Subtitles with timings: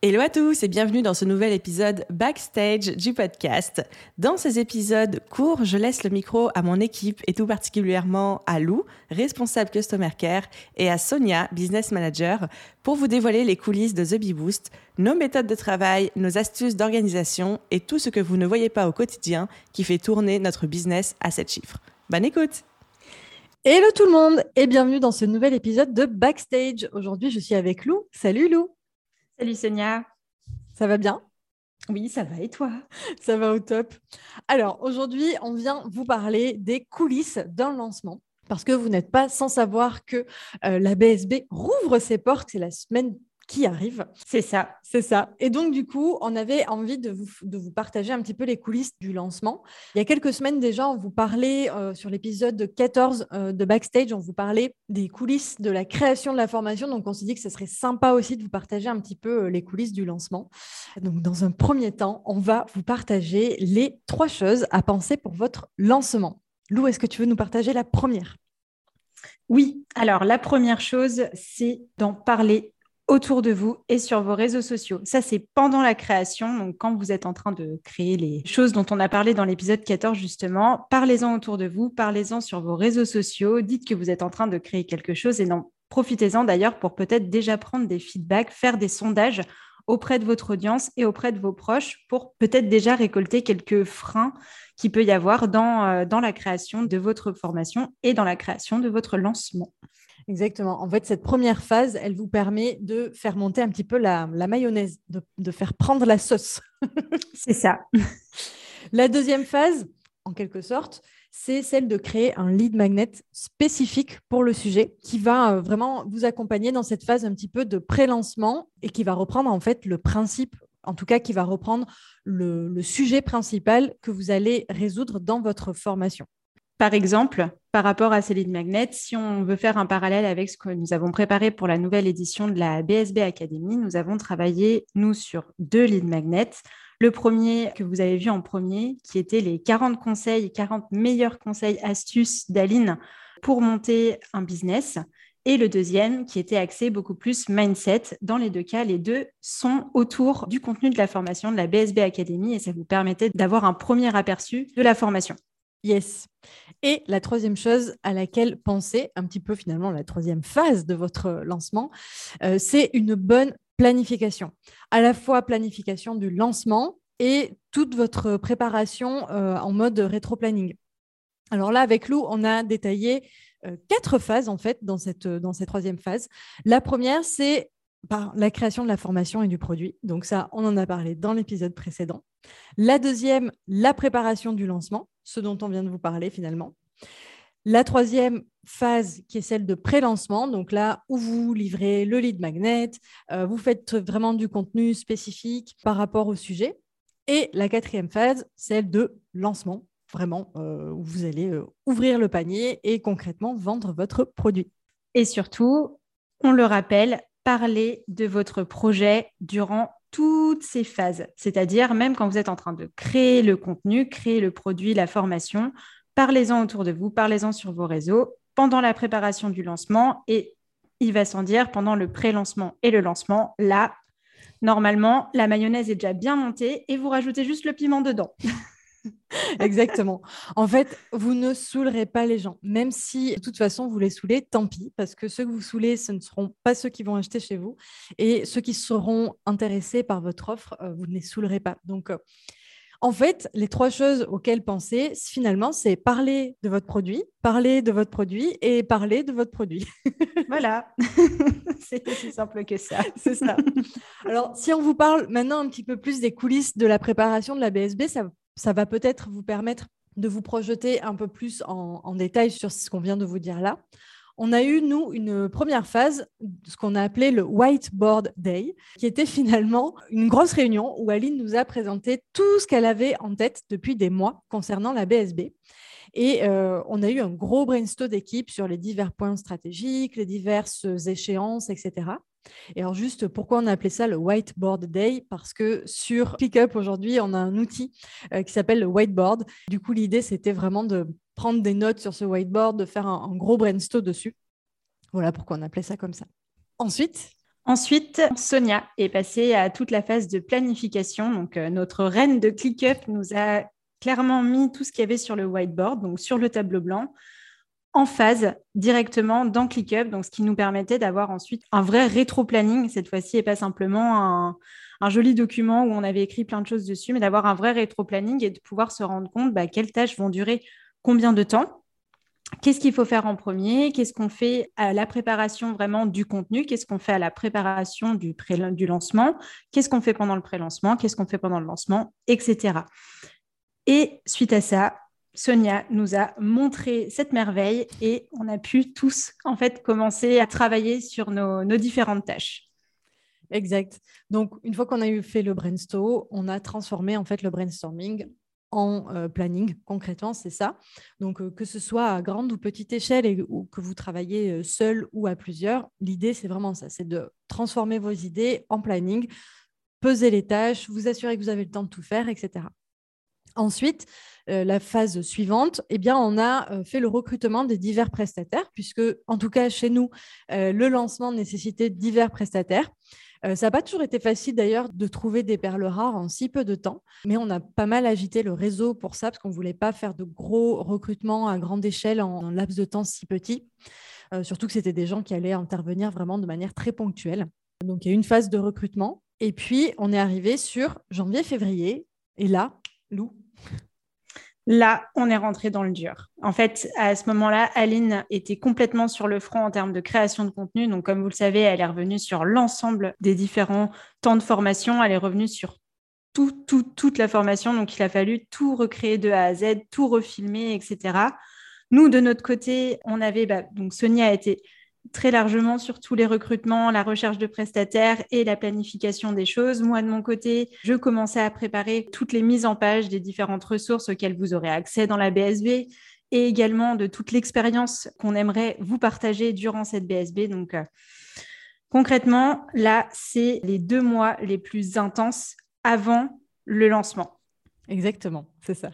[0.00, 3.82] Hello à tous et bienvenue dans ce nouvel épisode backstage du podcast.
[4.16, 8.60] Dans ces épisodes courts, je laisse le micro à mon équipe et tout particulièrement à
[8.60, 10.44] Lou, responsable Customer Care,
[10.76, 12.46] et à Sonia, Business Manager,
[12.84, 16.76] pour vous dévoiler les coulisses de The Bee Boost, nos méthodes de travail, nos astuces
[16.76, 20.68] d'organisation et tout ce que vous ne voyez pas au quotidien qui fait tourner notre
[20.68, 21.78] business à 7 chiffres.
[22.08, 22.62] Bonne écoute
[23.64, 26.88] Hello tout le monde et bienvenue dans ce nouvel épisode de Backstage.
[26.92, 28.04] Aujourd'hui, je suis avec Lou.
[28.12, 28.68] Salut Lou
[29.38, 30.04] Salut Sonia.
[30.72, 31.22] Ça va bien?
[31.88, 32.72] Oui, ça va et toi?
[33.20, 33.94] Ça va au top.
[34.48, 38.20] Alors aujourd'hui, on vient vous parler des coulisses d'un lancement.
[38.48, 40.26] Parce que vous n'êtes pas sans savoir que
[40.64, 42.48] euh, la BSB rouvre ses portes.
[42.50, 43.16] C'est la semaine
[43.48, 44.06] qui arrive.
[44.26, 44.76] C'est ça.
[44.82, 45.30] C'est ça.
[45.40, 48.44] Et donc, du coup, on avait envie de vous, de vous, partager un petit peu
[48.44, 49.64] les coulisses du lancement.
[49.94, 53.64] Il y a quelques semaines déjà, on vous parlait euh, sur l'épisode 14 euh, de
[53.64, 56.88] Backstage, on vous parlait des coulisses de la création de la formation.
[56.88, 59.44] Donc, on s'est dit que ce serait sympa aussi de vous partager un petit peu
[59.44, 60.50] euh, les coulisses du lancement.
[61.00, 65.32] Donc, dans un premier temps, on va vous partager les trois choses à penser pour
[65.32, 66.42] votre lancement.
[66.68, 68.36] Lou, est-ce que tu veux nous partager la première?
[69.48, 72.74] Oui, alors la première chose, c'est d'en parler
[73.08, 75.00] autour de vous et sur vos réseaux sociaux.
[75.04, 76.56] Ça, c'est pendant la création.
[76.56, 79.46] Donc, quand vous êtes en train de créer les choses dont on a parlé dans
[79.46, 84.10] l'épisode 14, justement, parlez-en autour de vous, parlez-en sur vos réseaux sociaux, dites que vous
[84.10, 87.88] êtes en train de créer quelque chose et non, profitez-en d'ailleurs pour peut-être déjà prendre
[87.88, 89.40] des feedbacks, faire des sondages
[89.86, 94.34] auprès de votre audience et auprès de vos proches pour peut-être déjà récolter quelques freins
[94.76, 98.36] qu'il peut y avoir dans, euh, dans la création de votre formation et dans la
[98.36, 99.72] création de votre lancement.
[100.28, 100.82] Exactement.
[100.82, 104.26] En fait, cette première phase, elle vous permet de faire monter un petit peu la,
[104.26, 106.60] mayonnaise, de, faire prendre la sauce.
[107.34, 107.80] c'est ça.
[108.92, 109.86] La deuxième phase,
[110.24, 115.18] en quelque sorte, c'est celle de créer un lead magnet spécifique pour le sujet qui
[115.18, 119.04] va euh, vraiment vous accompagner dans cette phase un petit peu de pré-lancement et qui
[119.04, 121.86] va reprendre en fait le principe, en tout cas qui va reprendre
[122.24, 126.26] le sujet principal que vous allez résoudre dans votre formation.
[126.78, 130.48] Par exemple, par rapport à ces lead magnets, si on veut faire un parallèle avec
[130.48, 134.16] ce que nous avons préparé pour la nouvelle édition de la BSB Academy, nous avons
[134.16, 136.50] travaillé, nous, sur deux lead magnets.
[137.00, 141.40] Le premier que vous avez vu en premier, qui était les 40 conseils, 40 meilleurs
[141.40, 142.96] conseils, astuces d'Aline
[143.42, 144.98] pour monter un business.
[145.44, 148.02] Et le deuxième, qui était axé beaucoup plus mindset.
[148.22, 151.66] Dans les deux cas, les deux sont autour du contenu de la formation de la
[151.66, 155.34] BSB Academy et ça vous permettait d'avoir un premier aperçu de la formation.
[155.84, 156.26] Yes.
[156.82, 160.94] Et la troisième chose à laquelle penser, un petit peu finalement la troisième phase de
[160.94, 161.90] votre lancement,
[162.42, 164.50] euh, c'est une bonne planification.
[164.90, 170.74] À la fois planification du lancement et toute votre préparation euh, en mode rétro-planning.
[171.50, 173.28] Alors là, avec Lou, on a détaillé
[173.66, 176.28] euh, quatre phases en fait dans cette, dans cette troisième phase.
[176.64, 177.70] La première, c'est
[178.08, 179.96] par la création de la formation et du produit.
[180.02, 182.24] Donc ça, on en a parlé dans l'épisode précédent.
[182.76, 186.74] La deuxième, la préparation du lancement, ce dont on vient de vous parler finalement.
[187.64, 192.40] La troisième phase qui est celle de pré-lancement, donc là où vous livrez le lead
[192.40, 192.90] magnet,
[193.32, 196.78] euh, vous faites vraiment du contenu spécifique par rapport au sujet.
[197.26, 202.28] Et la quatrième phase, celle de lancement, vraiment euh, où vous allez euh, ouvrir le
[202.28, 204.70] panier et concrètement vendre votre produit.
[205.14, 205.98] Et surtout,
[206.40, 212.36] on le rappelle, parler de votre projet durant toutes ces phases, c'est-à-dire même quand vous
[212.36, 215.72] êtes en train de créer le contenu, créer le produit, la formation,
[216.14, 220.58] parlez-en autour de vous, parlez-en sur vos réseaux, pendant la préparation du lancement et
[221.00, 223.94] il va sans dire pendant le pré-lancement et le lancement, là,
[224.60, 228.34] normalement, la mayonnaise est déjà bien montée et vous rajoutez juste le piment dedans.
[229.60, 230.22] Exactement.
[230.56, 232.58] En fait, vous ne saoulerez pas les gens.
[232.62, 235.60] Même si, de toute façon, vous les saoulez, tant pis, parce que ceux que vous
[235.60, 237.76] saoulez, ce ne seront pas ceux qui vont acheter chez vous.
[238.18, 241.76] Et ceux qui seront intéressés par votre offre, euh, vous ne les saoulerez pas.
[241.84, 242.18] Donc, euh,
[243.00, 247.92] en fait, les trois choses auxquelles penser, finalement, c'est parler de votre produit, parler de
[247.92, 249.86] votre produit et parler de votre produit.
[250.48, 250.88] voilà,
[251.80, 252.98] c'est aussi simple que ça.
[253.14, 253.56] C'est ça.
[254.24, 257.54] Alors, si on vous parle maintenant un petit peu plus des coulisses de la préparation
[257.54, 258.24] de la BSB, ça
[258.58, 262.90] ça va peut-être vous permettre de vous projeter un peu plus en, détail sur ce
[262.90, 263.78] qu'on vient de vous dire là.
[264.36, 266.26] on a eu, nous, une première phase,
[266.66, 271.36] ce qu'on a appelé le Whiteboard Day, qui était finalement une grosse réunion où Aline
[271.36, 275.52] nous a présenté tout ce qu'elle avait en tête depuis des mois concernant la BSB.
[276.14, 280.26] Et euh, on a eu un gros brainstorm d'équipe sur les divers points stratégiques, les
[280.26, 281.92] diverses échéances, etc.
[282.76, 285.26] Et alors juste, pourquoi on a appelé ça le Whiteboard Day?
[285.28, 287.92] Parce que sur ClickUp aujourd'hui, on a un outil
[288.32, 289.44] euh, qui s'appelle le Whiteboard.
[289.68, 293.34] Du coup, l'idée, c'était vraiment de prendre des notes sur ce whiteboard, de faire un,
[293.36, 294.34] gros brainstorm dessus.
[295.12, 296.26] Voilà pourquoi on appelait ça comme ça.
[296.78, 297.30] Ensuite,
[297.64, 301.30] Ensuite, Sonia est passée à toute la phase de planification.
[301.30, 303.64] Donc, euh, notre reine de ClickUp nous a
[304.00, 307.12] clairement mis tout ce qu'il y avait sur le whiteboard, donc sur le tableau blanc,
[307.98, 312.88] en phase directement dans ClickUp, donc ce qui nous permettait d'avoir ensuite un vrai rétro-planning
[312.88, 314.56] cette fois-ci et pas simplement
[315.00, 317.72] un, joli document où on avait écrit plein de choses dessus, mais d'avoir un vrai
[317.72, 320.62] rétro-planning et de pouvoir se rendre compte bah, quelles tâches vont durer
[321.02, 321.82] combien de temps.
[322.62, 326.66] Qu'est-ce qu'il faut faire en premier Qu'est-ce qu'on fait à la préparation vraiment du contenu
[326.66, 328.36] Qu'est-ce qu'on fait à la préparation du,
[328.72, 329.34] du lancement
[329.72, 332.78] Qu'est-ce qu'on fait pendant le pré-lancement Qu'est-ce qu'on fait pendant le lancement Etc.
[333.86, 334.94] Et suite à ça,
[335.38, 340.48] Sonia nous a montré cette merveille et on a pu tous en fait commencer à
[340.48, 342.68] travailler sur nos, différentes tâches.
[343.52, 344.00] Exact.
[344.30, 347.50] Donc une fois qu'on a eu fait le brainstorm, on a transformé en fait le
[347.50, 348.26] brainstorming
[348.72, 349.76] en euh, planning.
[349.84, 350.76] Concrètement, c'est ça.
[351.20, 354.62] Donc euh, que ce soit à grande ou petite échelle et que vous travaillez euh,
[354.64, 359.28] seul ou à plusieurs, l'idée c'est vraiment ça, c'est de transformer vos idées en planning,
[360.00, 362.64] peser les tâches, vous assurer que vous avez le temps de tout faire, etc.
[363.56, 364.06] Ensuite,
[364.48, 368.70] euh, la phase suivante, eh bien, on a euh, fait le recrutement des divers prestataires,
[368.74, 370.10] puisque, en tout cas, chez nous,
[370.52, 372.90] euh, le lancement nécessitait divers prestataires.
[373.42, 376.64] ça n'a pas toujours été facile d'ailleurs de trouver des perles rares en si peu
[376.64, 379.54] de temps, mais on a pas mal agité le réseau pour ça, parce qu'on ne
[379.54, 383.26] voulait pas faire de gros recrutements à grande échelle en un laps de temps si
[383.26, 383.68] petit.
[384.42, 387.46] surtout que c'était des gens qui allaient intervenir vraiment de manière très ponctuelle.
[387.84, 389.22] Donc il y a eu une phase de recrutement.
[389.40, 392.06] Et puis, on est arrivé sur janvier-février.
[392.38, 393.34] Et là, Lou,
[394.70, 396.28] Là, on est rentré dans le dur.
[396.42, 400.44] En fait, à ce moment-là, Aline était complètement sur le front en termes de création
[400.44, 400.88] de contenu.
[400.88, 403.90] Donc, comme vous le savez, elle est revenue sur l'ensemble des différents
[404.20, 405.02] temps de formation.
[405.02, 405.78] Elle est revenue sur
[406.34, 407.72] tout, toute la formation.
[407.72, 411.18] Donc, il a fallu tout recréer de A à Z, tout refilmer, etc.
[411.90, 414.60] Nous, de notre côté, on avait, bah, donc Sonia a été
[415.12, 419.82] très largement sur tous les recrutements, la recherche de prestataires et la planification des choses.
[419.82, 423.64] Moi, de mon côté, je commençais à préparer toutes les mises en page des différentes
[423.64, 425.88] ressources auxquelles vous aurez accès dans la BSB
[426.30, 430.48] et également de toute l'expérience qu'on aimerait vous partager durant cette BSB.
[430.48, 430.84] Donc, euh,
[431.88, 437.38] concrètement, là, c'est les deux mois les plus intenses avant le lancement.
[437.88, 438.90] Exactement, c'est ça.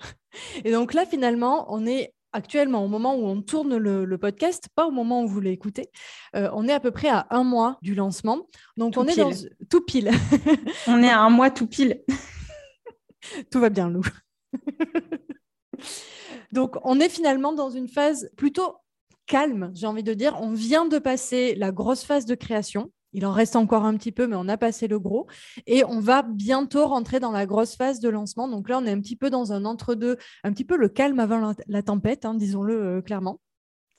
[0.65, 4.87] Et donc là, finalement, on est actuellement, au moment où on tourne le, podcast, pas
[4.87, 5.89] au moment où vous l'écoutez,
[6.37, 8.47] euh, on est à peu près à un mois du lancement.
[8.77, 9.31] Donc, on est dans
[9.71, 10.11] tout pile.
[10.87, 12.03] on est à un mois tout pile.
[13.51, 14.03] tout va bien, Lou.
[16.53, 18.77] Donc, on est finalement dans une phase plutôt
[19.27, 20.37] calme, j'ai envie de dire.
[20.41, 22.93] On vient de passer la grosse phase de création.
[23.15, 25.27] Il en reste encore un petit peu, mais on a passé le gros.
[25.67, 28.49] Et on va bientôt rentrer dans la grosse phase de lancement.
[28.49, 31.21] Donc là, on est un petit peu dans un entre-deux, un petit peu le calme
[31.21, 33.41] avant la, tempête, hein, disons-le euh, clairement.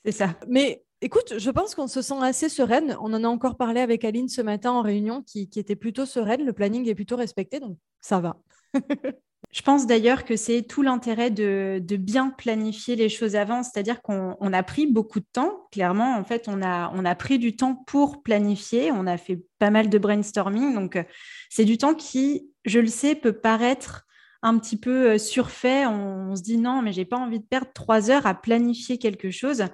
[0.04, 0.36] C'est ça.
[0.48, 2.96] Mais écoute, je pense qu'on se sent assez sereine.
[3.00, 6.06] On en a encore parlé avec Aline ce matin en réunion, qui, qui était plutôt
[6.06, 6.44] sereine.
[6.44, 8.36] Le planning est plutôt respecté, donc ça va.
[9.56, 14.52] Je pense d'ailleurs que c'est tout l'intérêt de, bien planifier les choses avant, c'est-à-dire qu'on
[14.52, 18.92] a pris beaucoup de temps, clairement, en fait, on a, pris du temps pour planifier,
[18.92, 21.04] on a fait pas mal de brainstorming, donc euh,
[21.48, 24.04] c'est du temps qui, je le sais, peut paraître
[24.42, 27.72] un petit peu euh, surfait, on, se dit non, mais j'ai pas envie de perdre
[27.72, 29.64] trois heures à planifier quelque chose.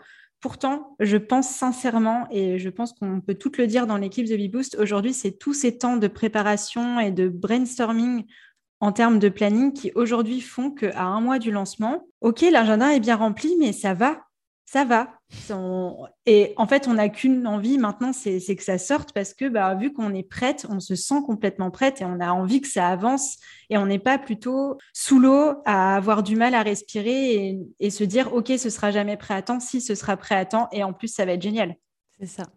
[0.40, 4.48] Pourtant, je pense sincèrement, et je pense qu'on peut tout le dire dans l'équipe The
[4.48, 8.26] Boost, aujourd'hui, c'est tous ces temps de préparation et de brainstorming
[8.82, 12.98] en termes de planning qui aujourd'hui font qu'à un mois du lancement, OK, l'agenda est
[12.98, 14.24] bien rempli, mais ça va,
[14.64, 15.20] ça va.
[16.26, 19.76] Et en fait, on n'a qu'une envie maintenant, c'est que ça sorte parce que bah,
[19.76, 22.88] vu qu'on est prête, on se sent complètement prête et on a envie que ça
[22.88, 23.36] avance
[23.70, 27.90] et on n'est pas plutôt sous l'eau à avoir du mal à respirer et, et
[27.90, 30.68] se dire, OK, ce sera jamais prêt à temps, si ce sera prêt à temps
[30.72, 31.76] et en plus, ça va être génial.
[32.18, 32.48] C'est ça.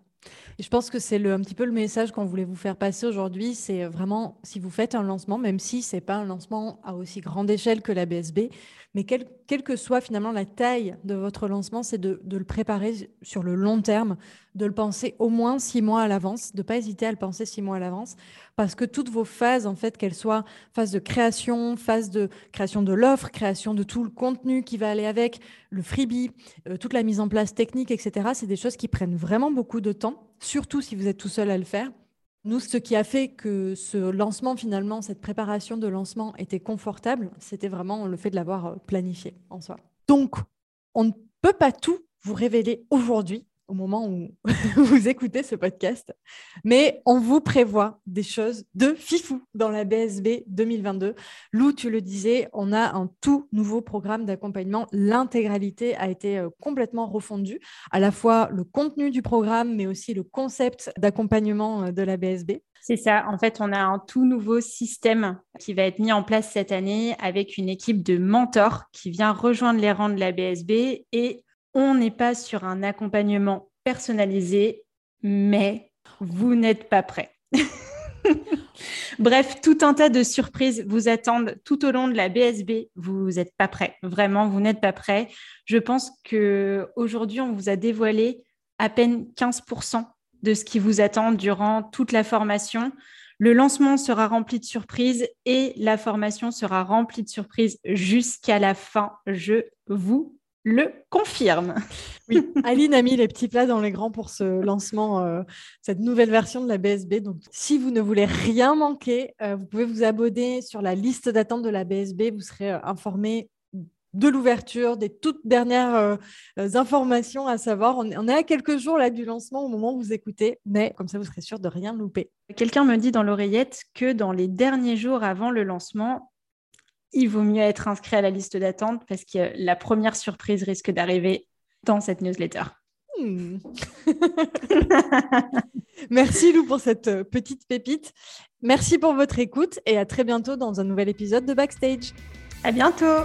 [0.57, 3.05] Et je pense que c'est un petit peu le message qu'on voulait vous faire passer
[3.05, 3.55] aujourd'hui.
[3.55, 6.95] C'est vraiment, si vous faites un lancement, même si ce n'est pas un lancement à
[6.95, 8.49] aussi grande échelle que la BSB,
[8.95, 13.09] mais quelle que soit finalement la taille de votre lancement, c'est de, de, le préparer
[13.21, 14.15] sur le long terme,
[14.55, 17.17] de le penser au moins six mois à l'avance, de ne pas hésiter à le
[17.17, 18.15] penser six mois à l'avance,
[18.55, 22.83] parce que toutes vos phases, en fait, qu'elles soient phase de création, phase de création
[22.83, 26.31] de l'offre, création de tout le contenu qui va aller avec, le freebie,
[26.69, 29.81] euh, toute la mise en place technique, etc., c'est des choses qui prennent vraiment beaucoup
[29.81, 31.91] de temps, surtout si vous êtes tout seul à le faire.
[32.43, 37.31] Nous, ce qui a fait que ce lancement, finalement, cette préparation de lancement était confortable,
[37.39, 39.77] c'était vraiment le fait de l'avoir euh, planifié en soi.
[40.07, 40.35] Donc,
[40.93, 41.11] on ne
[41.41, 44.29] peut pas tout vous révéler aujourd'hui, au moment où
[44.75, 46.13] vous écoutez ce podcast.
[46.63, 51.15] Mais on vous prévoit des choses de fifou dans la BSB 2022.
[51.51, 54.87] Lou, tu le disais, on a un tout nouveau programme d'accompagnement.
[54.91, 57.59] L'intégralité a été euh, complètement refondue,
[57.91, 62.17] à la fois le contenu du programme, mais aussi le concept d'accompagnement euh, de la
[62.17, 62.61] BSB.
[62.87, 63.25] C'est ça.
[63.27, 66.71] En fait, on a un tout nouveau système qui va être mis en place cette
[66.71, 71.44] année avec une équipe de mentors qui vient rejoindre les rangs de la BSB et
[71.75, 74.83] on n'est pas sur un accompagnement personnalisé,
[75.21, 77.31] mais vous n'êtes pas prêt.
[79.19, 82.89] Bref, tout un tas de surprises vous attendent tout au long de la BSB.
[82.95, 83.95] Vous n'êtes pas prêt.
[84.01, 85.29] Vraiment, vous n'êtes pas prêt.
[85.65, 88.43] Je pense que aujourd'hui, on vous a dévoilé
[88.79, 90.05] à peine 15%
[90.43, 92.91] de ce qui vous attend durant toute la formation.
[93.37, 98.73] Le lancement sera rempli de surprises et la formation sera remplie de surprises jusqu'à la
[98.73, 99.13] fin.
[99.27, 101.75] Je vous le confirme.
[102.27, 105.43] Oui, Aline a mis les petits plats dans les grands pour ce lancement, euh,
[105.81, 107.19] cette nouvelle version de la BSB.
[107.21, 111.29] Donc, si vous ne voulez rien manquer, euh, vous pouvez vous abonner sur la liste
[111.29, 112.31] d'attente de la BSB.
[112.33, 113.49] Vous serez euh, informé
[114.13, 116.17] de l'ouverture, des toutes dernières
[116.55, 117.97] informations à savoir.
[117.97, 120.93] On, on, est à quelques jours là du lancement au moment où vous écoutez, mais
[120.95, 122.31] comme ça, vous serez sûr de rien louper.
[122.55, 126.31] Quelqu'un me dit dans l'oreillette que dans les derniers jours avant le lancement,
[127.15, 130.91] il vaut mieux être inscrit à la liste d'attente parce que la première surprise risque
[130.91, 131.47] d'arriver
[131.83, 132.63] dans cette newsletter.
[133.19, 133.57] Hmm.
[136.09, 138.13] Merci Lou pour cette euh, petite pépite.
[138.61, 142.13] Merci pour votre écoute et à très bientôt dans un nouvel épisode de Backstage.
[142.63, 143.23] À bientôt.